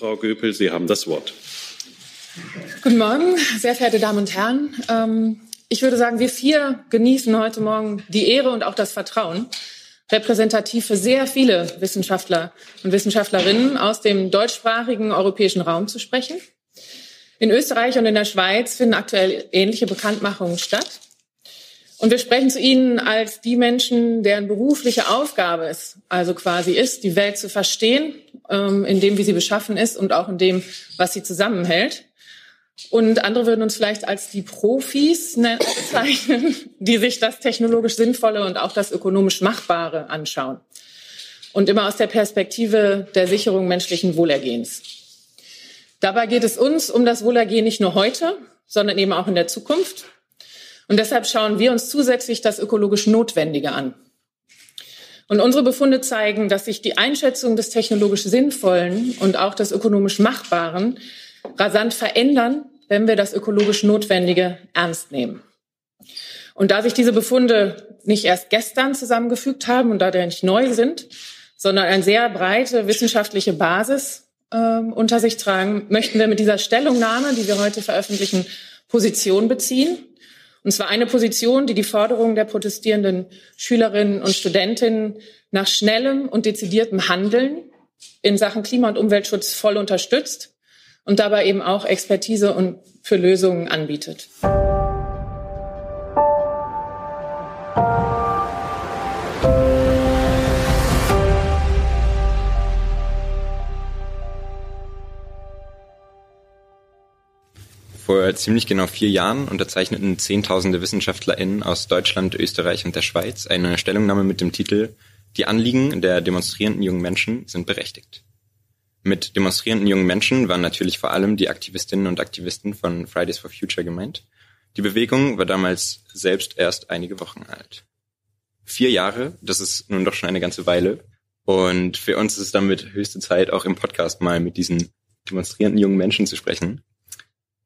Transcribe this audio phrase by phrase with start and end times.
[0.00, 1.34] Frau Göpel, Sie haben das Wort.
[2.82, 4.74] Guten Morgen, sehr verehrte Damen und Herren.
[4.88, 9.46] Ähm, ich würde sagen, wir vier genießen heute Morgen die Ehre und auch das Vertrauen,
[10.10, 16.40] repräsentativ für sehr viele Wissenschaftler und Wissenschaftlerinnen aus dem deutschsprachigen europäischen Raum zu sprechen.
[17.38, 20.88] In Österreich und in der Schweiz finden aktuell ähnliche Bekanntmachungen statt.
[22.00, 27.04] Und wir sprechen zu Ihnen als die Menschen, deren berufliche Aufgabe es also quasi ist,
[27.04, 28.14] die Welt zu verstehen,
[28.48, 30.62] ähm, in dem, wie sie beschaffen ist und auch in dem,
[30.96, 32.04] was sie zusammenhält.
[32.88, 38.46] Und andere würden uns vielleicht als die Profis ne, bezeichnen, die sich das technologisch Sinnvolle
[38.46, 40.58] und auch das ökonomisch Machbare anschauen.
[41.52, 44.82] Und immer aus der Perspektive der Sicherung menschlichen Wohlergehens.
[46.00, 49.48] Dabei geht es uns um das Wohlergehen nicht nur heute, sondern eben auch in der
[49.48, 50.06] Zukunft.
[50.90, 53.94] Und deshalb schauen wir uns zusätzlich das ökologisch Notwendige an.
[55.28, 60.18] Und unsere Befunde zeigen, dass sich die Einschätzung des technologisch Sinnvollen und auch des ökonomisch
[60.18, 60.98] Machbaren
[61.56, 65.40] rasant verändern, wenn wir das ökologisch Notwendige ernst nehmen.
[66.54, 70.72] Und da sich diese Befunde nicht erst gestern zusammengefügt haben und da die nicht neu
[70.72, 71.06] sind,
[71.56, 77.32] sondern eine sehr breite wissenschaftliche Basis äh, unter sich tragen, möchten wir mit dieser Stellungnahme,
[77.34, 78.44] die wir heute veröffentlichen,
[78.88, 79.98] Position beziehen.
[80.62, 85.18] Und zwar eine Position, die die Forderungen der protestierenden Schülerinnen und Studentinnen
[85.50, 87.70] nach schnellem und dezidiertem Handeln
[88.22, 90.54] in Sachen Klima- und Umweltschutz voll unterstützt
[91.04, 94.28] und dabei eben auch Expertise und für Lösungen anbietet.
[108.10, 113.78] Vor ziemlich genau vier Jahren unterzeichneten Zehntausende WissenschaftlerInnen aus Deutschland, Österreich und der Schweiz eine
[113.78, 114.96] Stellungnahme mit dem Titel
[115.36, 118.24] Die Anliegen der demonstrierenden jungen Menschen sind berechtigt.
[119.04, 123.48] Mit demonstrierenden jungen Menschen waren natürlich vor allem die Aktivistinnen und Aktivisten von Fridays for
[123.48, 124.26] Future gemeint.
[124.76, 127.84] Die Bewegung war damals selbst erst einige Wochen alt.
[128.64, 131.04] Vier Jahre, das ist nun doch schon eine ganze Weile.
[131.44, 134.90] Und für uns ist es damit höchste Zeit, auch im Podcast mal mit diesen
[135.30, 136.82] demonstrierenden jungen Menschen zu sprechen.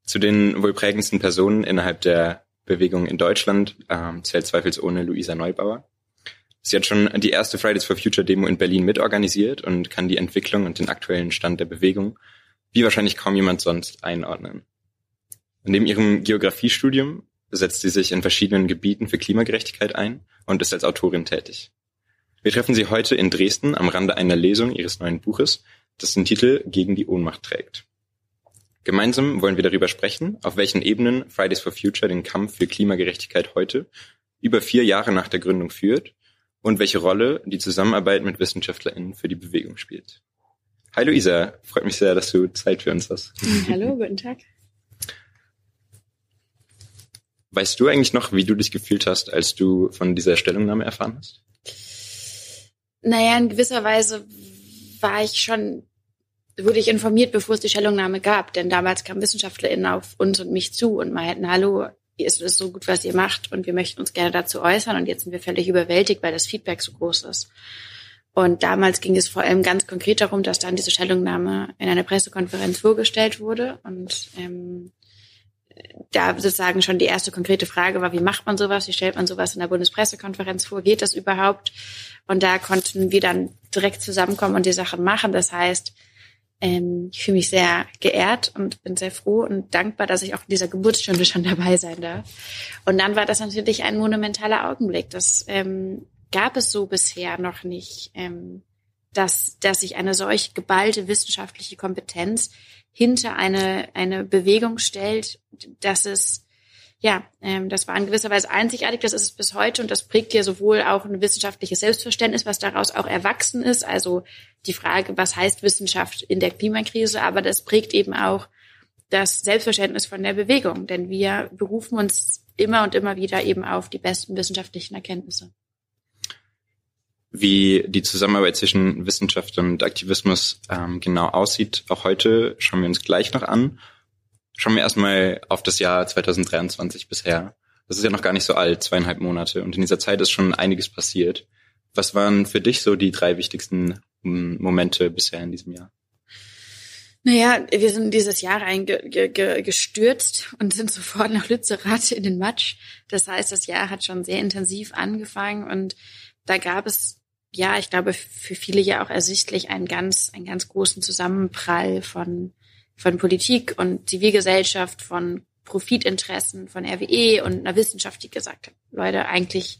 [0.05, 5.87] Zu den wohl prägendsten Personen innerhalb der Bewegung in Deutschland ähm, zählt zweifelsohne Luisa Neubauer.
[6.61, 10.17] Sie hat schon die erste Fridays for Future Demo in Berlin mitorganisiert und kann die
[10.17, 12.17] Entwicklung und den aktuellen Stand der Bewegung
[12.71, 14.63] wie wahrscheinlich kaum jemand sonst einordnen.
[15.63, 20.83] Neben ihrem Geografiestudium setzt sie sich in verschiedenen Gebieten für Klimagerechtigkeit ein und ist als
[20.83, 21.71] Autorin tätig.
[22.43, 25.63] Wir treffen sie heute in Dresden am Rande einer Lesung ihres neuen Buches,
[25.97, 27.85] das den Titel Gegen die Ohnmacht trägt.
[28.85, 33.55] Gemeinsam wollen wir darüber sprechen, auf welchen Ebenen Fridays for Future den Kampf für Klimagerechtigkeit
[33.55, 33.89] heute,
[34.41, 36.13] über vier Jahre nach der Gründung führt
[36.61, 40.21] und welche Rolle die Zusammenarbeit mit WissenschaftlerInnen für die Bewegung spielt.
[40.95, 43.33] Hi Luisa, freut mich sehr, dass du Zeit für uns hast.
[43.69, 44.37] Hallo, guten Tag.
[47.49, 51.17] Weißt du eigentlich noch, wie du dich gefühlt hast, als du von dieser Stellungnahme erfahren
[51.17, 51.43] hast?
[53.01, 54.27] Naja, in gewisser Weise
[54.99, 55.87] war ich schon,
[56.57, 58.53] wurde ich informiert, bevor es die Stellungnahme gab.
[58.53, 62.71] Denn damals kamen WissenschaftlerInnen auf uns und mich zu und meinten, hallo, es ist so
[62.71, 65.41] gut, was ihr macht und wir möchten uns gerne dazu äußern und jetzt sind wir
[65.41, 67.49] völlig überwältigt, weil das Feedback so groß ist.
[68.33, 72.03] Und damals ging es vor allem ganz konkret darum, dass dann diese Stellungnahme in einer
[72.03, 74.91] Pressekonferenz vorgestellt wurde und ähm,
[76.11, 78.87] da sozusagen schon die erste konkrete Frage war, wie macht man sowas?
[78.87, 80.81] Wie stellt man sowas in der Bundespressekonferenz vor?
[80.81, 81.73] Geht das überhaupt?
[82.27, 85.31] Und da konnten wir dann direkt zusammenkommen und die Sachen machen.
[85.31, 85.93] Das heißt,
[86.61, 90.41] ähm, ich fühle mich sehr geehrt und bin sehr froh und dankbar, dass ich auch
[90.41, 92.29] in dieser Geburtsstunde schon dabei sein darf.
[92.85, 95.09] Und dann war das natürlich ein monumentaler Augenblick.
[95.09, 98.63] Das ähm, gab es so bisher noch nicht, ähm,
[99.13, 102.51] dass, dass sich eine solch geballte wissenschaftliche Kompetenz
[102.91, 105.39] hinter eine, eine Bewegung stellt,
[105.81, 106.44] dass es
[107.05, 108.99] ja, ähm, das war in gewisser Weise einzigartig.
[109.01, 112.57] Das ist es bis heute und das prägt ja sowohl auch ein wissenschaftliches Selbstverständnis, was
[112.57, 113.85] daraus auch erwachsen ist.
[113.85, 114.23] Also
[114.65, 118.47] die Frage, was heißt Wissenschaft in der Klimakrise, aber das prägt eben auch
[119.11, 123.87] das Selbstverständnis von der Bewegung, denn wir berufen uns immer und immer wieder eben auf
[123.87, 125.51] die besten wissenschaftlichen Erkenntnisse.
[127.29, 133.03] Wie die Zusammenarbeit zwischen Wissenschaft und Aktivismus ähm, genau aussieht, auch heute schauen wir uns
[133.03, 133.77] gleich noch an.
[134.57, 137.55] Schauen wir erstmal auf das Jahr 2023 bisher.
[137.87, 139.63] Das ist ja noch gar nicht so alt, zweieinhalb Monate.
[139.63, 141.47] Und in dieser Zeit ist schon einiges passiert.
[141.93, 145.91] Was waren für dich so die drei wichtigsten hm, Momente bisher in diesem Jahr?
[147.23, 152.75] Naja, wir sind dieses Jahr reingestürzt und sind sofort nach Lützerath in den Matsch.
[153.09, 155.95] Das heißt, das Jahr hat schon sehr intensiv angefangen und
[156.45, 157.21] da gab es
[157.51, 162.53] ja, ich glaube, für viele ja auch ersichtlich einen ganz, einen ganz großen Zusammenprall von,
[162.95, 169.25] von Politik und Zivilgesellschaft, von Profitinteressen, von RWE und einer Wissenschaft, die gesagt hat, Leute,
[169.27, 169.79] eigentlich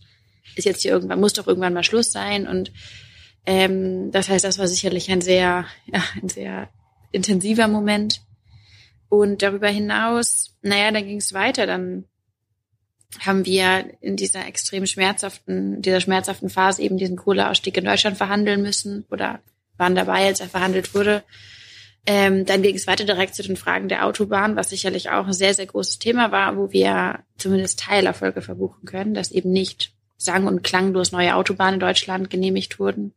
[0.55, 2.47] ist jetzt hier irgendwann, muss doch irgendwann mal Schluss sein.
[2.47, 2.71] Und
[3.45, 6.69] ähm, das heißt, das war sicherlich ein sehr, ja, ein sehr
[7.11, 8.21] intensiver Moment.
[9.09, 11.65] Und darüber hinaus, naja, dann ging es weiter.
[11.65, 12.05] Dann
[13.19, 18.61] haben wir in dieser extrem schmerzhaften, dieser schmerzhaften Phase eben diesen Kohleausstieg in Deutschland verhandeln
[18.61, 19.39] müssen oder
[19.77, 21.23] waren dabei, als er verhandelt wurde.
[22.07, 25.33] Ähm, dann ging es weiter direkt zu den Fragen der Autobahn, was sicherlich auch ein
[25.33, 30.47] sehr, sehr großes Thema war, wo wir zumindest Teilerfolge verbuchen können, dass eben nicht sang-
[30.47, 33.13] und klanglos neue Autobahnen in Deutschland genehmigt wurden.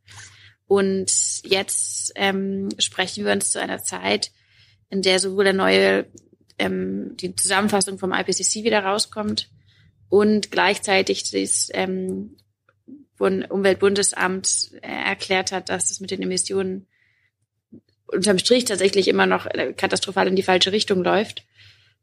[0.65, 1.11] Und
[1.43, 4.31] jetzt ähm, sprechen wir uns zu einer Zeit,
[4.89, 6.07] in der sowohl der neue,
[6.57, 9.49] ähm, die Zusammenfassung vom IPCC wieder rauskommt,
[10.09, 12.35] und gleichzeitig das ähm,
[13.19, 16.87] Umweltbundesamt äh, erklärt hat, dass es mit den Emissionen
[18.11, 21.45] unterm Strich tatsächlich immer noch äh, katastrophal in die falsche Richtung läuft.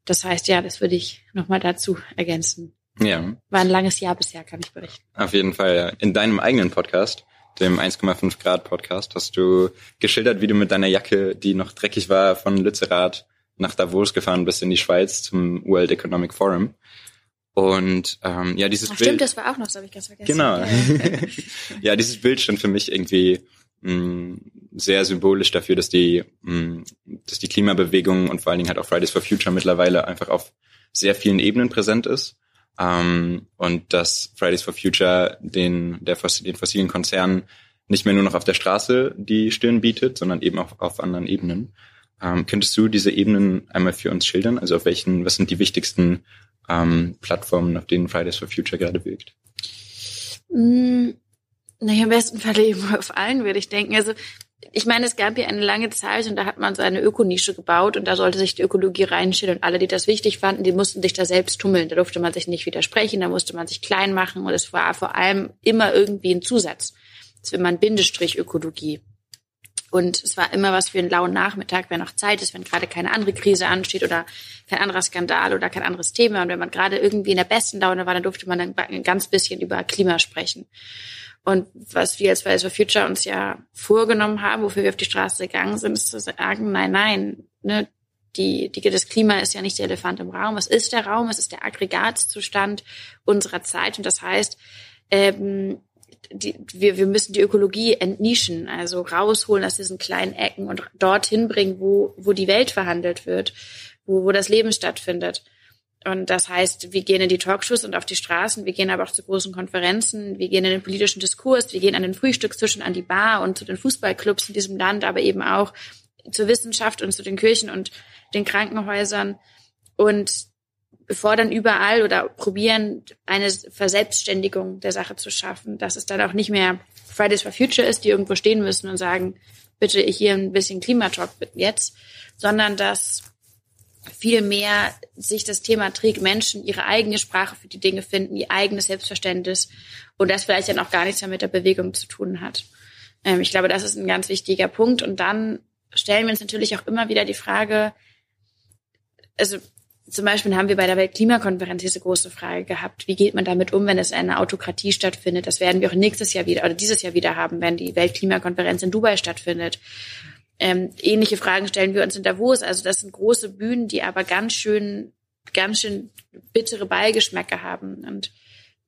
[0.05, 2.77] Das heißt, ja, das würde ich nochmal dazu ergänzen.
[3.01, 3.37] Ja.
[3.51, 5.05] War ein langes Jahr bisher, kann ich berichten.
[5.15, 5.77] Auf jeden Fall.
[5.77, 5.89] Ja.
[5.99, 7.25] In deinem eigenen Podcast,
[7.61, 12.09] dem 1,5 Grad Podcast, hast du geschildert, wie du mit deiner Jacke, die noch dreckig
[12.09, 13.27] war, von Lützerath
[13.57, 16.75] nach Davos gefahren bist in die Schweiz zum World Economic Forum.
[17.55, 19.09] Und ähm, ja, dieses Ach, Bild.
[19.09, 20.31] Stimmt, das war auch noch, das habe ich ganz vergessen.
[20.31, 20.59] Genau.
[20.59, 20.67] Ja,
[21.81, 23.41] ja, dieses Bild stand für mich irgendwie
[23.87, 24.39] mh,
[24.73, 26.85] sehr symbolisch dafür, dass die, mh,
[27.27, 30.53] dass die Klimabewegung und vor allen Dingen halt auch Fridays for Future mittlerweile einfach auf
[30.93, 32.37] sehr vielen Ebenen präsent ist.
[32.79, 37.45] Ähm, und dass Fridays for Future den, der, den fossilen Konzernen
[37.89, 41.27] nicht mehr nur noch auf der Straße die Stirn bietet, sondern eben auch auf anderen
[41.27, 41.73] Ebenen.
[42.21, 44.59] Ähm, könntest du diese Ebenen einmal für uns schildern?
[44.59, 46.25] Also auf welchen, was sind die wichtigsten
[46.69, 49.35] ähm, Plattformen, auf denen Fridays for Future gerade wirkt?
[50.49, 51.11] Mm,
[51.81, 53.95] naja, im besten Fall eben auf allen, würde ich denken.
[53.95, 54.13] Also
[54.73, 57.55] ich meine, es gab ja eine lange Zeit und da hat man so eine Ökonische
[57.55, 60.73] gebaut und da sollte sich die Ökologie reinstellen und alle, die das wichtig fanden, die
[60.73, 61.89] mussten sich da selbst tummeln.
[61.89, 64.95] Da durfte man sich nicht widersprechen, da musste man sich klein machen und es war
[64.95, 66.95] vor allem immer irgendwie ein Zusatz.
[67.43, 69.01] Das wäre man Bindestrich Ökologie.
[69.91, 72.87] Und es war immer was für einen lauen Nachmittag, wenn noch Zeit ist, wenn gerade
[72.87, 74.27] keine andere Krise ansteht oder
[74.69, 76.43] kein anderer Skandal oder kein anderes Thema.
[76.43, 79.03] Und wenn man gerade irgendwie in der besten Laune war, dann durfte man dann ein
[79.05, 80.67] ganz bisschen über Klima sprechen.
[81.47, 85.05] Und was wir als Fridays for Future uns ja vorgenommen haben, wofür wir auf die
[85.05, 87.87] Straße gegangen sind, ist zu sagen, nein, nein, ne,
[88.35, 90.57] die, die, das Klima ist ja nicht der Elefant im Raum.
[90.57, 92.83] Es ist der Raum, es ist der Aggregatzustand
[93.25, 93.97] unserer Zeit.
[93.97, 94.59] Und das heißt,
[95.13, 95.83] ähm,
[96.33, 101.47] die, wir, wir müssen die Ökologie entnischen, also rausholen aus diesen kleinen Ecken und dorthin
[101.47, 103.55] bringen, wo, wo die Welt verhandelt wird,
[104.05, 105.45] wo, wo das Leben stattfindet.
[106.07, 109.03] Und das heißt, wir gehen in die Talkshows und auf die Straßen, wir gehen aber
[109.03, 112.81] auch zu großen Konferenzen, wir gehen in den politischen Diskurs, wir gehen an den Frühstückstischen,
[112.81, 115.75] an die Bar und zu den Fußballclubs in diesem Land, aber eben auch
[116.31, 117.91] zur Wissenschaft und zu den Kirchen und
[118.35, 119.39] den Krankenhäusern.
[119.97, 120.47] Und
[121.11, 126.51] fordern überall oder probieren eine Verselbstständigung der Sache zu schaffen, dass es dann auch nicht
[126.51, 129.37] mehr Fridays for Future ist, die irgendwo stehen müssen und sagen,
[129.79, 131.97] bitte hier ein bisschen Klimatalk jetzt,
[132.37, 133.23] sondern dass
[134.11, 138.51] viel mehr sich das Thema trägt, Menschen ihre eigene Sprache für die Dinge finden, ihr
[138.51, 139.69] eigenes Selbstverständnis
[140.17, 142.65] und das vielleicht dann auch gar nichts mehr mit der Bewegung zu tun hat.
[143.25, 145.03] Ähm, ich glaube, das ist ein ganz wichtiger Punkt.
[145.03, 145.61] Und dann
[145.95, 147.93] stellen wir uns natürlich auch immer wieder die Frage,
[149.39, 149.59] also
[150.09, 153.73] zum Beispiel haben wir bei der Weltklimakonferenz diese große Frage gehabt, wie geht man damit
[153.73, 155.49] um, wenn es eine Autokratie stattfindet?
[155.49, 158.85] Das werden wir auch nächstes Jahr wieder oder dieses Jahr wieder haben, wenn die Weltklimakonferenz
[158.85, 159.81] in Dubai stattfindet.
[160.59, 162.63] Ähm, ähnliche Fragen stellen wir uns in Davos.
[162.63, 165.13] Also das sind große Bühnen, die aber ganz schön,
[165.53, 166.11] ganz schön
[166.53, 168.05] bittere Beigeschmäcke haben.
[168.05, 168.33] Und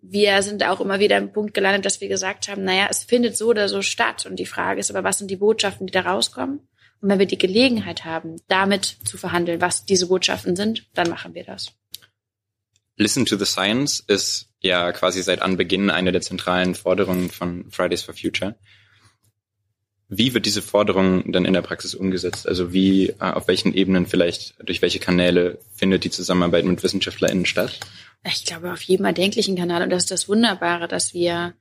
[0.00, 3.36] wir sind auch immer wieder im Punkt gelandet, dass wir gesagt haben, naja, es findet
[3.36, 4.26] so oder so statt.
[4.26, 6.60] Und die Frage ist aber, was sind die Botschaften, die da rauskommen?
[7.00, 11.34] Und wenn wir die Gelegenheit haben, damit zu verhandeln, was diese Botschaften sind, dann machen
[11.34, 11.72] wir das.
[12.96, 18.02] Listen to the Science ist ja quasi seit Anbeginn eine der zentralen Forderungen von Fridays
[18.02, 18.56] for Future.
[20.08, 22.48] Wie wird diese Forderung dann in der Praxis umgesetzt?
[22.48, 27.44] Also wie, äh, auf welchen Ebenen vielleicht, durch welche Kanäle findet die Zusammenarbeit mit WissenschaftlerInnen
[27.44, 27.78] statt?
[28.24, 29.82] Ich glaube, auf jedem erdenklichen Kanal.
[29.82, 31.52] Und das ist das Wunderbare, dass wir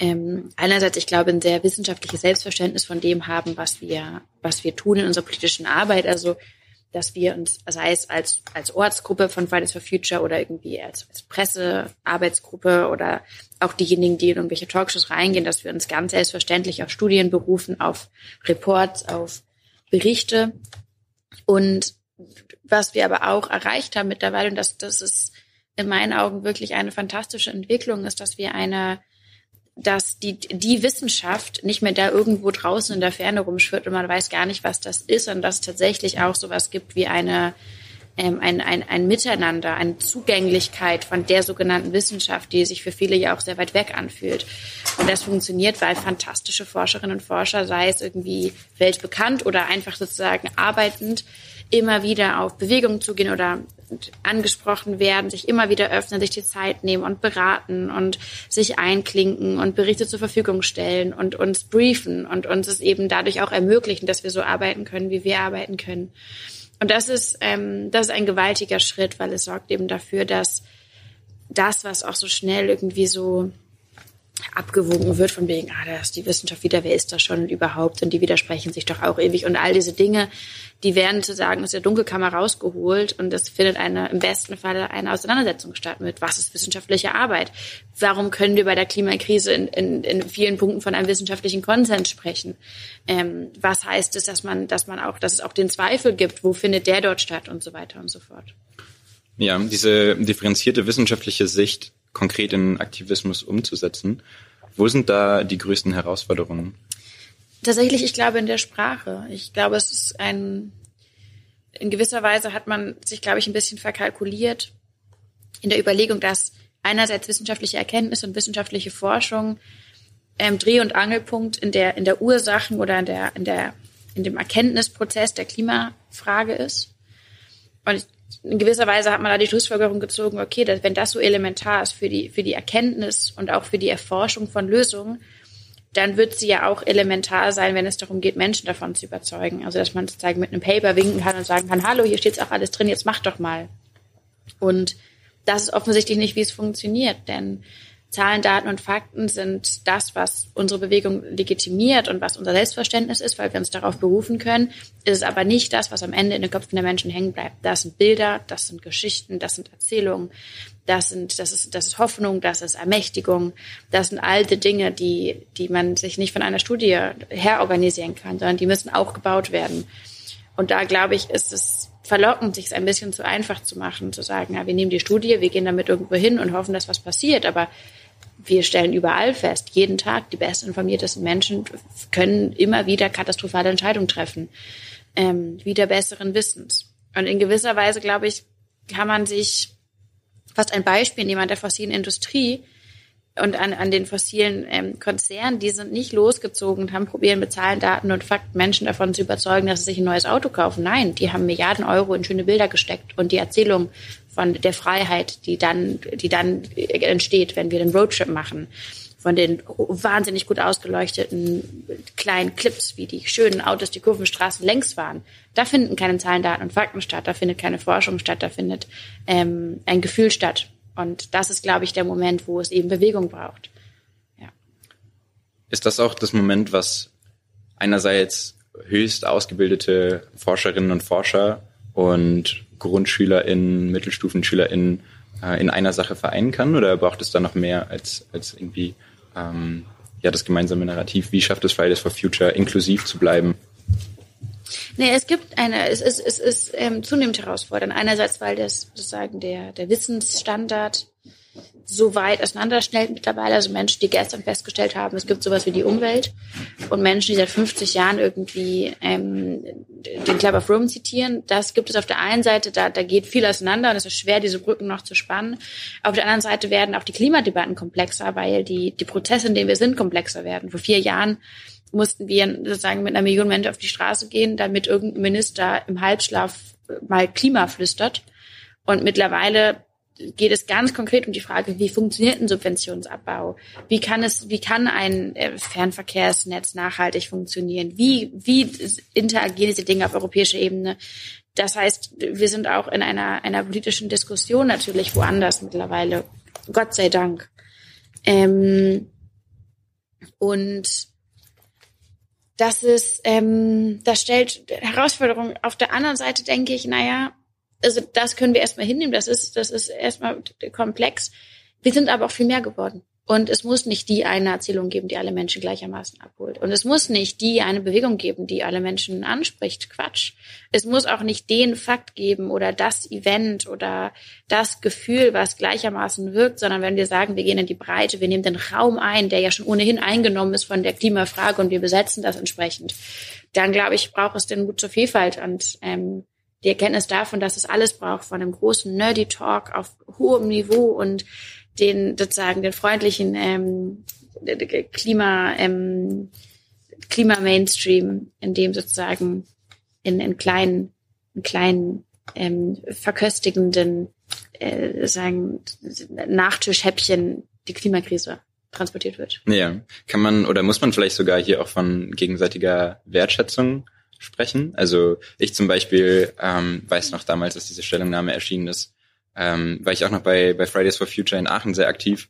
[0.00, 4.74] ähm, einerseits, ich glaube, ein sehr wissenschaftliches Selbstverständnis von dem haben, was wir, was wir
[4.74, 6.06] tun in unserer politischen Arbeit.
[6.06, 6.36] Also,
[6.92, 11.06] dass wir uns, sei es als, als Ortsgruppe von Fridays for Future oder irgendwie als,
[11.08, 13.22] als Pressearbeitsgruppe oder
[13.60, 17.80] auch diejenigen, die in irgendwelche Talkshows reingehen, dass wir uns ganz selbstverständlich auf Studien berufen,
[17.80, 18.08] auf
[18.44, 19.42] Reports, auf
[19.90, 20.52] Berichte.
[21.44, 21.94] Und
[22.62, 25.32] was wir aber auch erreicht haben mittlerweile, und das, das ist
[25.76, 29.00] in meinen Augen wirklich eine fantastische Entwicklung, ist, dass wir eine
[29.76, 34.08] dass die, die Wissenschaft nicht mehr da irgendwo draußen in der Ferne rumschwirrt und man
[34.08, 37.52] weiß gar nicht, was das ist und dass es tatsächlich auch sowas gibt wie eine,
[38.16, 43.16] ähm, ein, ein, ein Miteinander, eine Zugänglichkeit von der sogenannten Wissenschaft, die sich für viele
[43.16, 44.46] ja auch sehr weit weg anfühlt.
[44.98, 50.48] Und das funktioniert, weil fantastische Forscherinnen und Forscher, sei es irgendwie weltbekannt oder einfach sozusagen
[50.56, 51.24] arbeitend,
[51.70, 53.58] immer wieder auf Bewegung zugehen oder
[54.22, 58.18] angesprochen werden, sich immer wieder öffnen, sich die Zeit nehmen und beraten und
[58.48, 63.42] sich einklinken und Berichte zur Verfügung stellen und uns briefen und uns es eben dadurch
[63.42, 66.12] auch ermöglichen, dass wir so arbeiten können, wie wir arbeiten können.
[66.80, 70.62] Und das ist, ähm, das ist ein gewaltiger Schritt, weil es sorgt eben dafür, dass
[71.48, 73.50] das, was auch so schnell irgendwie so
[74.54, 78.02] abgewogen wird von wegen, ah, da ist die Wissenschaft wieder, wer ist das schon überhaupt
[78.02, 80.28] und die widersprechen sich doch auch ewig und all diese Dinge,
[80.82, 84.76] die werden zu sagen aus der Dunkelkammer rausgeholt und es findet eine, im besten Fall
[84.76, 87.50] eine Auseinandersetzung statt mit, was ist wissenschaftliche Arbeit?
[87.98, 92.10] Warum können wir bei der Klimakrise in, in, in vielen Punkten von einem wissenschaftlichen Konsens
[92.10, 92.56] sprechen?
[93.08, 96.44] Ähm, was heißt es, dass man, dass man auch, dass es auch den Zweifel gibt,
[96.44, 98.54] wo findet der dort statt und so weiter und so fort?
[99.38, 104.22] Ja, diese differenzierte wissenschaftliche Sicht konkret in Aktivismus umzusetzen.
[104.74, 106.74] Wo sind da die größten Herausforderungen?
[107.62, 109.26] Tatsächlich, ich glaube in der Sprache.
[109.28, 110.72] Ich glaube, es ist ein,
[111.78, 114.72] in gewisser Weise hat man sich, glaube ich, ein bisschen verkalkuliert
[115.60, 119.58] in der Überlegung, dass einerseits wissenschaftliche Erkenntnis und wissenschaftliche Forschung
[120.38, 123.74] ähm, Dreh- und Angelpunkt in der, in der Ursachen oder in der, in der,
[124.14, 126.94] in dem Erkenntnisprozess der Klimafrage ist.
[127.84, 128.06] Und ich
[128.42, 131.82] in gewisser Weise hat man da die Schlussfolgerung gezogen, okay, dass, wenn das so elementar
[131.82, 135.20] ist für die, für die Erkenntnis und auch für die Erforschung von Lösungen,
[135.92, 139.64] dann wird sie ja auch elementar sein, wenn es darum geht, Menschen davon zu überzeugen.
[139.64, 142.40] Also, dass man sozusagen mit einem Paper winken kann und sagen kann, hallo, hier steht
[142.40, 143.68] auch alles drin, jetzt mach doch mal.
[144.58, 144.96] Und
[145.44, 147.62] das ist offensichtlich nicht, wie es funktioniert, denn
[148.16, 153.38] Zahlen, Daten und Fakten sind das, was unsere Bewegung legitimiert und was unser Selbstverständnis ist,
[153.38, 154.68] weil wir uns darauf berufen können.
[155.04, 157.56] Ist es aber nicht das, was am Ende in den Köpfen der Menschen hängen bleibt.
[157.62, 160.30] Das sind Bilder, das sind Geschichten, das sind Erzählungen,
[160.86, 163.52] das sind, das ist, das ist Hoffnung, das ist Ermächtigung,
[163.90, 168.38] das sind alte Dinge, die, die man sich nicht von einer Studie her organisieren kann,
[168.38, 169.86] sondern die müssen auch gebaut werden.
[170.56, 174.14] Und da glaube ich, ist es verlockend, sich es ein bisschen zu einfach zu machen,
[174.14, 176.88] zu sagen, ja, wir nehmen die Studie, wir gehen damit irgendwo hin und hoffen, dass
[176.88, 177.44] was passiert.
[177.44, 177.68] Aber
[178.38, 181.64] wir stellen überall fest, jeden Tag die bestinformiertesten Menschen
[182.12, 184.48] können immer wieder katastrophale Entscheidungen treffen,
[185.16, 186.92] ähm, wieder besseren Wissens.
[187.16, 188.44] Und in gewisser Weise, glaube ich,
[188.88, 189.70] kann man sich
[190.54, 192.62] fast ein Beispiel nehmen an der fossilen Industrie,
[193.40, 197.52] und an, an den fossilen ähm, Konzernen, die sind nicht losgezogen und haben probieren mit
[197.52, 200.82] Zahlen, Daten und Fakten Menschen davon zu überzeugen, dass sie sich ein neues Auto kaufen.
[200.82, 203.90] Nein, die haben Milliarden Euro in schöne Bilder gesteckt und die Erzählung
[204.36, 208.66] von der Freiheit, die dann, die dann entsteht, wenn wir den Roadtrip machen,
[209.18, 211.64] von den wahnsinnig gut ausgeleuchteten
[212.16, 215.22] kleinen Clips, wie die schönen Autos die Kurvenstraßen längs fahren.
[215.54, 218.86] Da finden keine Zahlen, Daten und Fakten statt, da findet keine Forschung statt, da findet
[219.26, 223.30] ähm, ein Gefühl statt und das ist, glaube ich, der Moment, wo es eben Bewegung
[223.30, 223.70] braucht.
[224.38, 224.48] Ja.
[225.70, 227.10] Ist das auch das Moment, was
[227.76, 228.54] einerseits
[228.86, 231.62] höchst ausgebildete Forscherinnen und Forscher
[231.94, 235.00] und GrundschülerInnen, MittelstufenschülerInnen
[235.42, 236.76] äh, in einer Sache vereinen kann?
[236.76, 238.94] Oder braucht es da noch mehr als, als irgendwie
[239.36, 239.84] ähm,
[240.22, 241.32] ja, das gemeinsame Narrativ?
[241.32, 243.54] Wie schafft es Fridays for Future, inklusiv zu bleiben?
[244.96, 247.92] Nee, es gibt eine, es ist, es ist ähm, zunehmend herausfordernd.
[247.94, 251.06] Einerseits, weil das sozusagen der, der Wissensstandard
[251.88, 253.54] so weit auseinanderschnellt mittlerweile.
[253.54, 256.32] Also Menschen, die gestern festgestellt haben, es gibt sowas wie die Umwelt
[256.90, 259.62] und Menschen, die seit 50 Jahren irgendwie ähm,
[260.26, 261.44] den Club of Rome zitieren.
[261.46, 264.18] Das gibt es auf der einen Seite, da, da geht viel auseinander und es ist
[264.18, 265.58] schwer, diese Brücken noch zu spannen.
[266.02, 269.68] Auf der anderen Seite werden auch die Klimadebatten komplexer, weil die, die Prozesse, in denen
[269.68, 270.70] wir sind, komplexer werden.
[270.70, 271.38] Vor vier Jahren
[271.92, 276.00] mussten wir sozusagen mit einer Million Menschen auf die Straße gehen, damit irgendein Minister im
[276.00, 276.58] Halbschlaf
[277.06, 278.22] mal Klima flüstert.
[278.84, 279.85] Und mittlerweile
[280.18, 283.56] geht es ganz konkret um die Frage, wie funktioniert ein Subventionsabbau?
[283.88, 287.96] Wie kann es, wie kann ein äh, Fernverkehrsnetz nachhaltig funktionieren?
[287.96, 288.70] Wie, wie
[289.14, 290.96] interagieren diese Dinge auf europäischer Ebene?
[291.54, 296.24] Das heißt, wir sind auch in einer, einer politischen Diskussion natürlich woanders mittlerweile.
[296.72, 297.50] Gott sei Dank.
[298.24, 299.10] Ähm,
[300.38, 301.08] und
[302.56, 305.58] das ist, ähm, das stellt Herausforderungen.
[305.62, 307.32] Auf der anderen Seite denke ich, naja,
[307.84, 310.42] also das können wir erstmal hinnehmen, das ist, das ist erstmal
[310.72, 311.30] komplex.
[311.82, 313.02] Wir sind aber auch viel mehr geworden.
[313.28, 316.58] Und es muss nicht die eine Erzählung geben, die alle Menschen gleichermaßen abholt.
[316.58, 319.90] Und es muss nicht die eine Bewegung geben, die alle Menschen anspricht.
[319.90, 320.34] Quatsch.
[320.70, 324.12] Es muss auch nicht den Fakt geben oder das Event oder
[324.46, 328.28] das Gefühl, was gleichermaßen wirkt, sondern wenn wir sagen, wir gehen in die Breite, wir
[328.28, 331.80] nehmen den Raum ein, der ja schon ohnehin eingenommen ist von der Klimafrage und wir
[331.80, 332.94] besetzen das entsprechend,
[333.54, 336.26] dann glaube ich, braucht es den Mut zur Vielfalt und ähm,
[336.64, 340.86] die Erkenntnis davon, dass es alles braucht, von einem großen Nerdy Talk auf hohem Niveau
[340.86, 341.24] und
[341.78, 344.04] den sozusagen den freundlichen ähm,
[344.92, 346.30] Klima ähm,
[347.08, 349.46] Klima Mainstream, in dem sozusagen
[350.02, 350.92] in, in kleinen
[351.34, 354.08] in kleinen ähm, verköstigenden
[354.52, 355.60] äh, sagen
[356.08, 358.40] Nachtischhäppchen die Klimakrise
[358.72, 359.42] transportiert wird.
[359.46, 364.74] Ja, kann man oder muss man vielleicht sogar hier auch von gegenseitiger Wertschätzung sprechen?
[364.76, 368.94] Also ich zum Beispiel ähm, weiß noch damals, dass diese Stellungnahme erschienen ist,
[369.36, 372.28] ähm, war ich auch noch bei, bei Fridays for Future in Aachen sehr aktiv.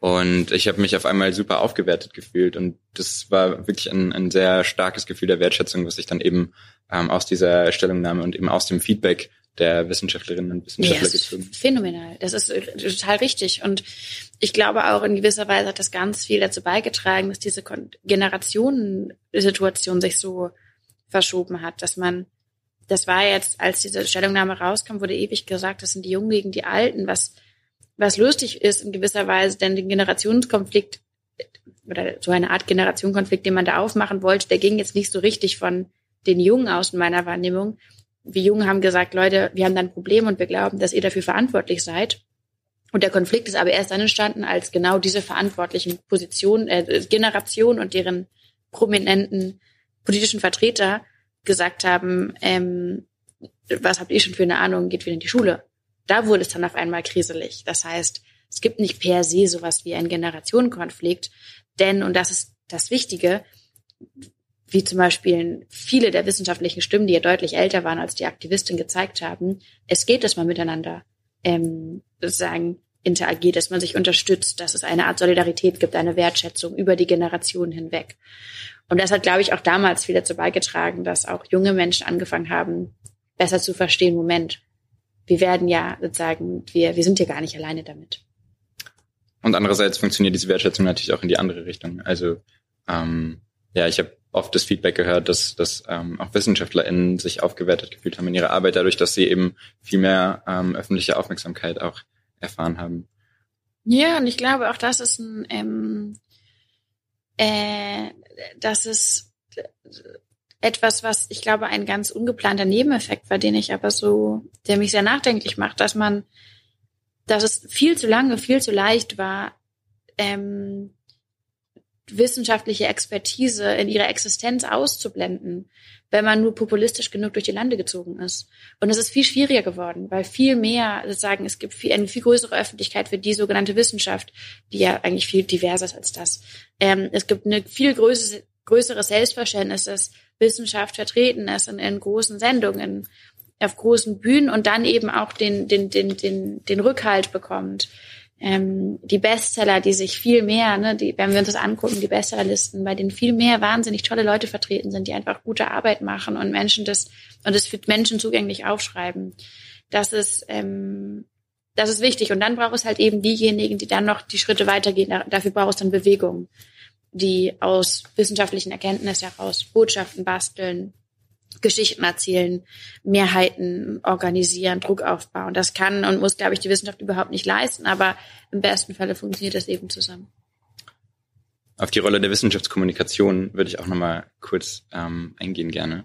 [0.00, 2.56] Und ich habe mich auf einmal super aufgewertet gefühlt.
[2.56, 6.54] Und das war wirklich ein, ein sehr starkes Gefühl der Wertschätzung, was ich dann eben
[6.90, 11.50] ähm, aus dieser Stellungnahme und eben aus dem Feedback der Wissenschaftlerinnen und Wissenschaftler ja, gezogen.
[11.52, 12.16] Phänomenal.
[12.20, 13.62] Das ist total richtig.
[13.62, 13.84] Und
[14.38, 17.62] ich glaube auch in gewisser Weise hat das ganz viel dazu beigetragen, dass diese
[18.04, 20.50] Generationensituation sich so
[21.10, 22.26] verschoben hat, dass man
[22.90, 26.50] das war jetzt, als diese Stellungnahme rauskam, wurde ewig gesagt, das sind die Jungen gegen
[26.50, 27.34] die Alten, was,
[27.96, 31.00] was lustig ist in gewisser Weise, denn den Generationskonflikt
[31.86, 35.20] oder so eine Art Generationenkonflikt, den man da aufmachen wollte, der ging jetzt nicht so
[35.20, 35.86] richtig von
[36.26, 37.78] den Jungen aus in meiner Wahrnehmung.
[38.24, 41.00] Wir Jungen haben gesagt, Leute, wir haben da ein Problem und wir glauben, dass ihr
[41.00, 42.22] dafür verantwortlich seid.
[42.92, 47.78] Und der Konflikt ist aber erst dann entstanden, als genau diese verantwortlichen Positionen, äh, Generation
[47.78, 48.26] und deren
[48.72, 49.60] prominenten
[50.04, 51.04] politischen Vertreter
[51.44, 53.06] gesagt haben, ähm,
[53.80, 55.64] was habt ihr schon für eine Ahnung, geht wieder in die Schule.
[56.06, 57.62] Da wurde es dann auf einmal kriselig.
[57.64, 61.30] Das heißt, es gibt nicht per se sowas wie einen Generationenkonflikt,
[61.78, 63.44] denn, und das ist das Wichtige,
[64.66, 68.76] wie zum Beispiel viele der wissenschaftlichen Stimmen, die ja deutlich älter waren als die Aktivistin
[68.76, 71.04] gezeigt haben, es geht, dass man miteinander
[71.42, 76.76] ähm, sozusagen interagiert, dass man sich unterstützt, dass es eine Art Solidarität gibt, eine Wertschätzung
[76.76, 78.16] über die Generationen hinweg.
[78.88, 82.50] Und das hat, glaube ich, auch damals viel dazu beigetragen, dass auch junge Menschen angefangen
[82.50, 82.94] haben,
[83.38, 84.60] besser zu verstehen, Moment,
[85.26, 88.20] wir werden ja sozusagen, wir, wir sind ja gar nicht alleine damit.
[89.42, 92.02] Und andererseits funktioniert diese Wertschätzung natürlich auch in die andere Richtung.
[92.02, 92.36] Also
[92.88, 93.40] ähm,
[93.72, 98.18] ja, ich habe oft das Feedback gehört, dass, dass ähm, auch WissenschaftlerInnen sich aufgewertet gefühlt
[98.18, 102.00] haben in ihrer Arbeit, dadurch, dass sie eben viel mehr ähm, öffentliche Aufmerksamkeit auch
[102.40, 103.08] erfahren haben.
[103.84, 106.20] Ja, und ich glaube auch, das ist ein ähm,
[107.36, 108.10] äh,
[108.58, 109.32] das ist
[110.60, 114.90] etwas, was ich glaube ein ganz ungeplanter Nebeneffekt war, den ich aber so, der mich
[114.90, 116.24] sehr nachdenklich macht, dass man,
[117.26, 119.54] dass es viel zu lange, viel zu leicht war,
[120.18, 120.94] ähm,
[122.18, 125.70] wissenschaftliche Expertise in ihrer Existenz auszublenden,
[126.10, 128.48] wenn man nur populistisch genug durch die Lande gezogen ist.
[128.80, 132.22] Und es ist viel schwieriger geworden, weil viel mehr sozusagen, es gibt viel, eine viel
[132.22, 134.32] größere Öffentlichkeit für die sogenannte Wissenschaft,
[134.72, 136.42] die ja eigentlich viel diverser ist als das.
[136.80, 142.38] Ähm, es gibt eine viel größere, größere Selbstverständnis, dass Wissenschaft vertreten ist in, in großen
[142.38, 143.08] Sendungen,
[143.58, 147.88] auf großen Bühnen und dann eben auch den, den, den, den, den Rückhalt bekommt
[148.40, 152.08] ähm, die Bestseller, die sich viel mehr, ne, die, wenn wir uns das angucken, die
[152.08, 156.36] Bestsellerlisten, bei denen viel mehr wahnsinnig tolle Leute vertreten sind, die einfach gute Arbeit machen
[156.36, 157.10] und Menschen das
[157.44, 159.34] und es für Menschen zugänglich aufschreiben.
[159.90, 161.26] Das ist ähm,
[161.76, 162.32] das ist wichtig.
[162.32, 165.22] Und dann braucht es halt eben diejenigen, die dann noch die Schritte weitergehen.
[165.28, 166.48] Dafür braucht es dann Bewegung,
[167.12, 170.92] die aus wissenschaftlichen Erkenntnissen heraus Botschaften basteln,
[171.60, 172.62] Geschichten erzählen,
[173.02, 175.52] Mehrheiten organisieren, Druck aufbauen.
[175.52, 178.16] Das kann und muss, glaube ich, die Wissenschaft überhaupt nicht leisten, aber
[178.52, 180.28] im besten Falle funktioniert das eben zusammen.
[181.76, 186.04] Auf die Rolle der Wissenschaftskommunikation würde ich auch nochmal kurz ähm, eingehen gerne.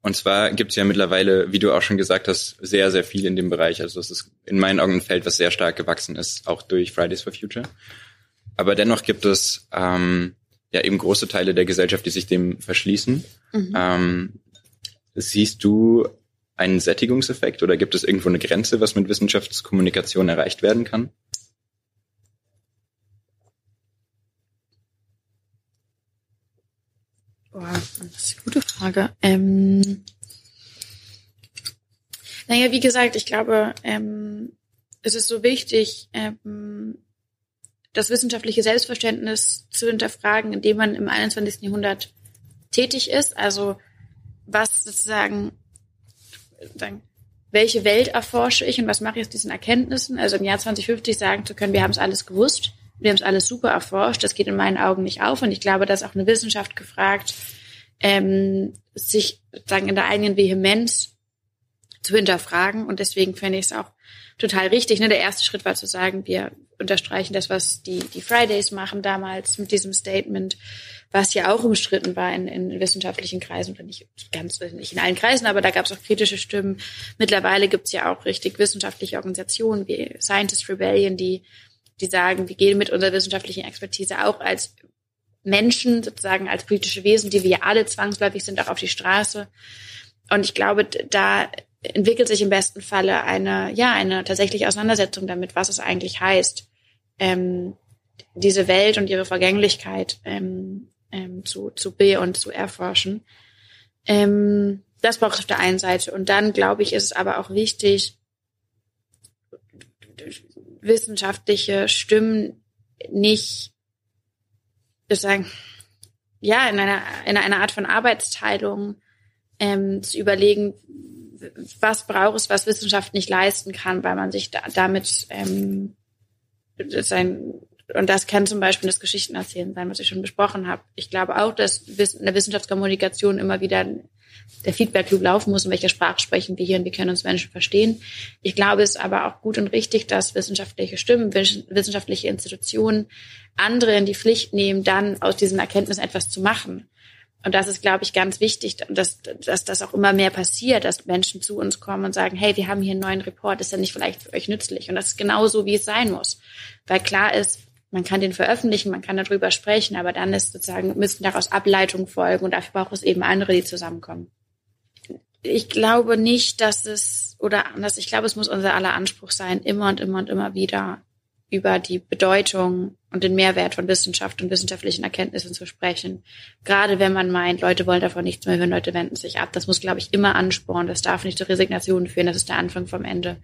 [0.00, 3.24] Und zwar gibt es ja mittlerweile, wie du auch schon gesagt hast, sehr, sehr viel
[3.24, 3.80] in dem Bereich.
[3.82, 6.90] Also es ist in meinen Augen ein Feld, was sehr stark gewachsen ist, auch durch
[6.90, 7.66] Fridays for Future.
[8.56, 10.34] Aber dennoch gibt es ähm,
[10.72, 13.24] ja eben große Teile der Gesellschaft, die sich dem verschließen.
[13.52, 13.72] Mhm.
[13.76, 14.40] Ähm,
[15.14, 16.08] siehst du
[16.56, 21.10] einen Sättigungseffekt oder gibt es irgendwo eine Grenze, was mit Wissenschaftskommunikation erreicht werden kann?
[27.50, 29.10] Boah, das ist eine gute Frage.
[29.20, 30.04] Ähm,
[32.48, 34.52] naja, wie gesagt, ich glaube, ähm,
[35.02, 36.98] es ist so wichtig, ähm,
[37.92, 41.62] das wissenschaftliche Selbstverständnis zu hinterfragen, indem man im 21.
[41.62, 42.12] Jahrhundert
[42.70, 43.36] tätig ist.
[43.36, 43.76] Also
[44.46, 45.52] was sozusagen,
[47.50, 50.18] welche Welt erforsche ich und was mache ich aus diesen Erkenntnissen?
[50.18, 53.22] Also im Jahr 2050 sagen zu können, wir haben es alles gewusst, wir haben es
[53.22, 55.42] alles super erforscht, das geht in meinen Augen nicht auf.
[55.42, 57.34] Und ich glaube, da ist auch eine Wissenschaft gefragt,
[58.00, 61.16] ähm, sich sozusagen in der eigenen Vehemenz
[62.02, 62.86] zu hinterfragen.
[62.86, 63.90] Und deswegen fände ich es auch
[64.42, 65.00] total richtig.
[65.00, 65.08] Ne?
[65.08, 69.58] Der erste Schritt war zu sagen, wir unterstreichen das, was die, die Fridays machen damals
[69.58, 70.56] mit diesem Statement,
[71.10, 75.14] was ja auch umstritten war in, in wissenschaftlichen Kreisen oder nicht ganz nicht in allen
[75.14, 76.80] Kreisen, aber da gab es auch kritische Stimmen.
[77.18, 81.42] Mittlerweile gibt es ja auch richtig wissenschaftliche Organisationen wie Scientist Rebellion, die
[82.00, 84.74] die sagen, wir gehen mit unserer wissenschaftlichen Expertise auch als
[85.44, 89.48] Menschen, sozusagen als politische Wesen, die wir alle zwangsläufig sind, auch auf die Straße.
[90.30, 91.50] Und ich glaube, da
[91.82, 96.68] entwickelt sich im besten Falle eine, ja, eine tatsächliche Auseinandersetzung damit, was es eigentlich heißt,
[97.18, 97.76] ähm,
[98.34, 103.24] diese Welt und ihre Vergänglichkeit ähm, ähm, zu, zu be- und zu erforschen.
[104.06, 106.12] Ähm, das braucht es auf der einen Seite.
[106.12, 108.16] Und dann, glaube ich, ist es aber auch wichtig,
[110.80, 112.62] wissenschaftliche Stimmen
[113.10, 113.72] nicht
[115.08, 115.50] sozusagen
[116.40, 118.96] ja in einer in einer Art von Arbeitsteilung
[119.58, 120.74] ähm, zu überlegen,
[121.80, 125.96] was braucht es, was Wissenschaft nicht leisten kann, weil man sich da, damit ähm,
[127.00, 127.54] sein
[127.94, 130.82] und das kann zum Beispiel das Geschichtenerzählen sein, was ich schon besprochen habe.
[130.94, 133.86] Ich glaube auch, dass in der Wissenschaftskommunikation immer wieder
[134.64, 137.24] der Feedback Loop laufen muss, in welcher Sprache sprechen wir hier und wie können uns
[137.24, 138.00] Menschen verstehen.
[138.40, 143.06] Ich glaube, es ist aber auch gut und richtig, dass wissenschaftliche Stimmen, wissenschaftliche Institutionen
[143.56, 146.88] andere in die Pflicht nehmen, dann aus diesen Erkenntnissen etwas zu machen.
[147.44, 151.06] Und das ist, glaube ich, ganz wichtig, dass, dass das auch immer mehr passiert, dass
[151.06, 153.78] Menschen zu uns kommen und sagen, hey, wir haben hier einen neuen Report, ist ja
[153.78, 154.88] nicht vielleicht für euch nützlich?
[154.88, 156.40] Und das ist genauso, wie es sein muss.
[156.86, 160.96] Weil klar ist, man kann den veröffentlichen, man kann darüber sprechen, aber dann ist sozusagen,
[160.96, 164.30] müssen daraus Ableitungen folgen und dafür braucht es eben andere, die zusammenkommen.
[165.42, 169.60] Ich glaube nicht, dass es, oder anders, ich glaube, es muss unser aller Anspruch sein,
[169.60, 171.02] immer und immer und immer wieder
[171.52, 176.24] über die Bedeutung und den Mehrwert von Wissenschaft und wissenschaftlichen Erkenntnissen zu sprechen.
[176.64, 179.50] Gerade wenn man meint, Leute wollen davon nichts mehr hören, Leute wenden sich ab.
[179.52, 180.86] Das muss, glaube ich, immer anspornen.
[180.86, 182.26] Das darf nicht zur Resignation führen.
[182.26, 183.36] Das ist der Anfang vom Ende.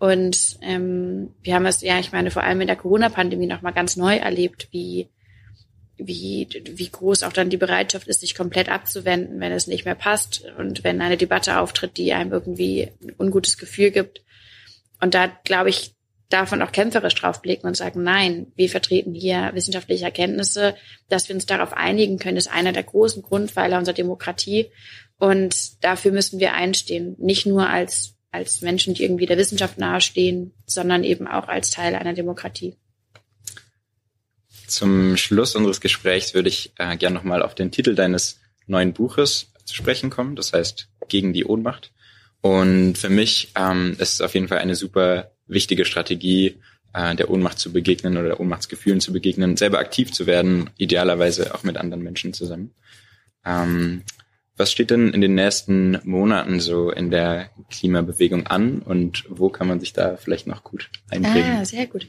[0.00, 3.96] Und ähm, wir haben es, ja, ich meine, vor allem in der Corona-Pandemie nochmal ganz
[3.96, 5.08] neu erlebt, wie,
[5.96, 9.94] wie, wie groß auch dann die Bereitschaft ist, sich komplett abzuwenden, wenn es nicht mehr
[9.94, 14.22] passt und wenn eine Debatte auftritt, die einem irgendwie ein ungutes Gefühl gibt.
[15.00, 15.94] Und da, glaube ich,
[16.28, 20.76] darf man auch kämpferisch drauf blicken und sagen, nein, wir vertreten hier wissenschaftliche Erkenntnisse,
[21.08, 24.70] dass wir uns darauf einigen können, ist einer der großen Grundpfeiler unserer Demokratie.
[25.18, 30.52] Und dafür müssen wir einstehen, nicht nur als als Menschen, die irgendwie der Wissenschaft nahestehen,
[30.66, 32.76] sondern eben auch als Teil einer Demokratie.
[34.66, 39.50] Zum Schluss unseres Gesprächs würde ich äh, gerne nochmal auf den Titel deines neuen Buches
[39.64, 41.90] zu sprechen kommen, das heißt Gegen die Ohnmacht.
[42.42, 46.60] Und für mich ähm, ist es auf jeden Fall eine super wichtige Strategie,
[46.94, 51.62] äh, der Ohnmacht zu begegnen oder Ohnmachtsgefühlen zu begegnen, selber aktiv zu werden, idealerweise auch
[51.62, 52.74] mit anderen Menschen zusammen.
[53.44, 54.02] Ähm,
[54.58, 59.68] was steht denn in den nächsten Monaten so in der Klimabewegung an und wo kann
[59.68, 61.58] man sich da vielleicht noch gut einbringen?
[61.60, 62.08] Ah, sehr gut.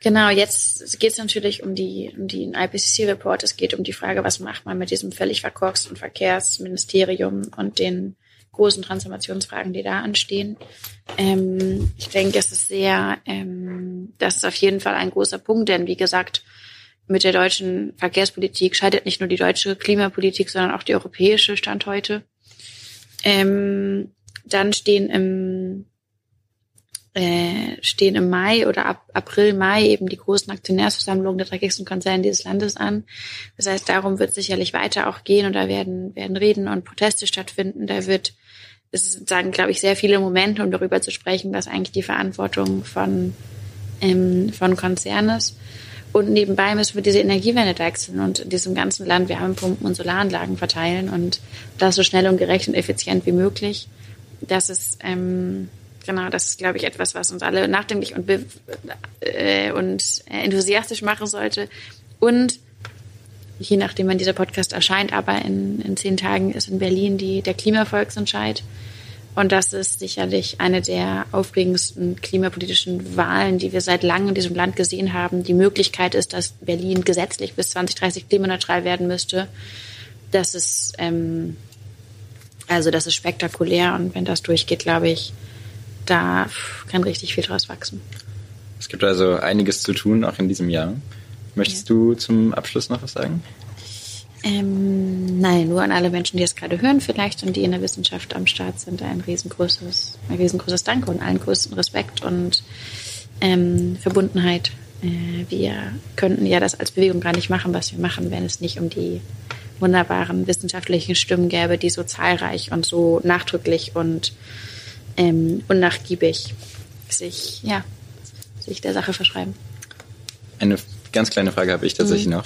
[0.00, 3.42] Genau, jetzt geht es natürlich um die um den IPCC-Report.
[3.42, 8.14] Es geht um die Frage, was macht man mit diesem völlig verkorksten Verkehrsministerium und den
[8.58, 10.56] großen Transformationsfragen, die da anstehen.
[11.16, 15.68] Ähm, ich denke, es ist sehr, ähm, das ist auf jeden Fall ein großer Punkt,
[15.68, 16.42] denn wie gesagt,
[17.06, 21.86] mit der deutschen Verkehrspolitik scheidet nicht nur die deutsche Klimapolitik, sondern auch die europäische Stand
[21.86, 22.24] heute.
[23.24, 24.10] Ähm,
[24.44, 25.86] dann stehen im
[27.18, 32.22] äh, stehen im Mai oder ab April, Mai eben die großen Aktionärsversammlungen der dreckigsten Konzerne
[32.22, 33.04] dieses Landes an.
[33.56, 37.26] Das heißt, darum wird sicherlich weiter auch gehen und da werden, werden Reden und Proteste
[37.26, 37.88] stattfinden.
[37.88, 38.34] Da wird,
[38.90, 42.84] es sagen, glaube ich, sehr viele Momente, um darüber zu sprechen, was eigentlich die Verantwortung
[42.84, 43.34] von,
[44.00, 45.56] ähm, von Konzernen ist.
[46.12, 50.56] Und nebenbei müssen wir diese Energiewende wechseln und in diesem ganzen Land Wärmepumpen und Solaranlagen
[50.56, 51.40] verteilen und
[51.76, 53.88] das so schnell und gerecht und effizient wie möglich.
[54.40, 55.68] Das ist, ähm,
[56.06, 58.28] genau, das ist, glaube ich, etwas, was uns alle nachdenklich und,
[59.20, 61.68] äh, und enthusiastisch machen sollte.
[62.20, 62.58] Und
[63.58, 67.42] je nachdem, wann dieser Podcast erscheint, aber in, in zehn Tagen ist in Berlin die,
[67.42, 68.62] der Klimavolksentscheid.
[69.34, 74.56] Und das ist sicherlich eine der aufregendsten klimapolitischen Wahlen, die wir seit langem in diesem
[74.56, 75.44] Land gesehen haben.
[75.44, 79.46] Die Möglichkeit ist, dass Berlin gesetzlich bis 2030 klimaneutral werden müsste.
[80.32, 81.56] Das ist, ähm,
[82.66, 83.94] also das ist spektakulär.
[83.94, 85.32] Und wenn das durchgeht, glaube ich,
[86.04, 86.48] da
[86.90, 88.00] kann richtig viel draus wachsen.
[88.80, 90.94] Es gibt also einiges zu tun, auch in diesem Jahr.
[91.58, 91.94] Möchtest ja.
[91.94, 93.42] du zum Abschluss noch was sagen?
[94.44, 97.82] Ähm, nein, nur an alle Menschen, die es gerade hören vielleicht und die in der
[97.82, 102.62] Wissenschaft am Start sind, ein riesengroßes, ein riesengroßes Danke und allen größten Respekt und
[103.40, 104.70] ähm, Verbundenheit
[105.02, 108.60] äh, wir könnten ja das als Bewegung gar nicht machen, was wir machen, wenn es
[108.60, 109.20] nicht um die
[109.80, 114.32] wunderbaren wissenschaftlichen Stimmen gäbe, die so zahlreich und so nachdrücklich und
[115.16, 116.54] ähm, unnachgiebig
[117.08, 117.84] sich, ja,
[118.58, 119.54] sich der Sache verschreiben.
[120.58, 120.78] Eine
[121.12, 122.34] ganz kleine Frage habe ich tatsächlich mhm.
[122.34, 122.44] noch.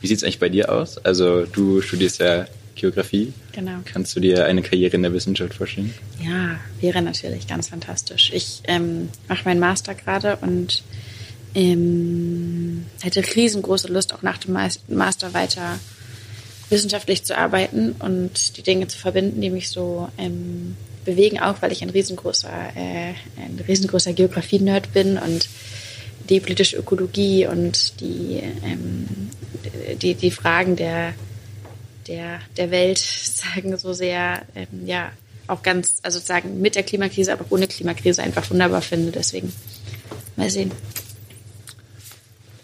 [0.00, 0.98] Wie sieht es eigentlich bei dir aus?
[0.98, 3.32] Also du studierst ja Geografie.
[3.52, 3.78] Genau.
[3.84, 5.92] Kannst du dir eine Karriere in der Wissenschaft vorstellen?
[6.22, 8.30] Ja, wäre natürlich ganz fantastisch.
[8.32, 10.84] Ich ähm, mache meinen Master gerade und
[11.54, 14.56] ähm, hätte riesengroße Lust, auch nach dem
[14.88, 15.78] Master weiter
[16.68, 21.72] wissenschaftlich zu arbeiten und die Dinge zu verbinden, die mich so ähm, bewegen, auch weil
[21.72, 25.48] ich ein riesengroßer, äh, ein riesengroßer Geografie-Nerd bin und
[26.28, 29.30] die politische Ökologie und die, ähm,
[30.00, 31.14] die, die Fragen der,
[32.06, 32.98] der, der Welt
[33.44, 35.12] sagen so sehr, ähm, ja,
[35.48, 39.12] auch ganz, also sagen mit der Klimakrise, aber ohne Klimakrise einfach wunderbar finde.
[39.12, 39.52] Deswegen
[40.36, 40.72] mal sehen.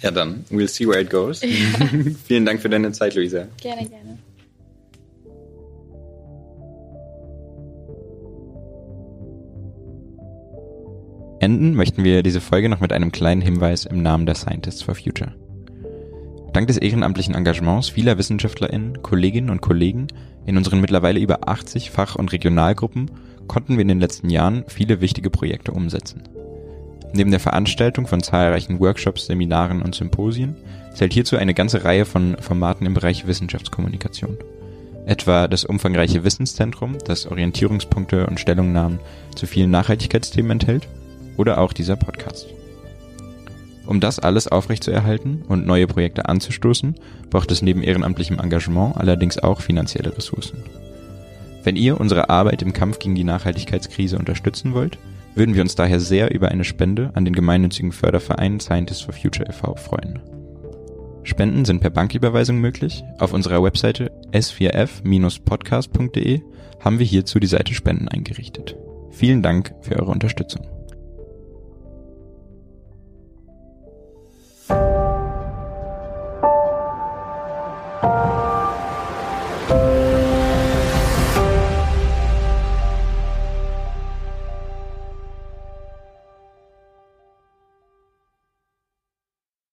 [0.03, 1.41] Ja, dann, we'll see where it goes.
[1.43, 1.49] Ja.
[2.27, 3.47] Vielen Dank für deine Zeit, Luisa.
[3.61, 4.19] Gerne, gerne.
[11.43, 14.95] Enden möchten wir diese Folge noch mit einem kleinen Hinweis im Namen der Scientists for
[14.95, 15.35] Future.
[16.53, 20.07] Dank des ehrenamtlichen Engagements vieler WissenschaftlerInnen, Kolleginnen und Kollegen
[20.47, 23.11] in unseren mittlerweile über 80 Fach- und Regionalgruppen
[23.49, 26.23] konnten wir in den letzten Jahren viele wichtige Projekte umsetzen.
[27.13, 30.55] Neben der Veranstaltung von zahlreichen Workshops, Seminaren und Symposien
[30.95, 34.39] zählt hierzu eine ganze Reihe von Formaten im Bereich Wissenschaftskommunikation.
[35.07, 39.01] Etwa das umfangreiche Wissenszentrum, das Orientierungspunkte und Stellungnahmen
[39.35, 40.87] zu vielen Nachhaltigkeitsthemen enthält,
[41.37, 42.47] oder auch dieser Podcast.
[43.87, 46.95] Um das alles aufrechtzuerhalten und neue Projekte anzustoßen,
[47.31, 50.59] braucht es neben ehrenamtlichem Engagement allerdings auch finanzielle Ressourcen.
[51.65, 54.99] Wenn ihr unsere Arbeit im Kampf gegen die Nachhaltigkeitskrise unterstützen wollt,
[55.35, 59.49] würden wir uns daher sehr über eine Spende an den gemeinnützigen Förderverein Scientists for Future
[59.49, 59.77] e.V.
[59.77, 60.21] freuen.
[61.25, 63.05] Spenden sind per Banküberweisung möglich.
[63.19, 66.43] Auf unserer Webseite s4f-podcast.de
[66.81, 68.77] haben wir hierzu die Seite Spenden eingerichtet.
[69.11, 70.67] Vielen Dank für eure Unterstützung.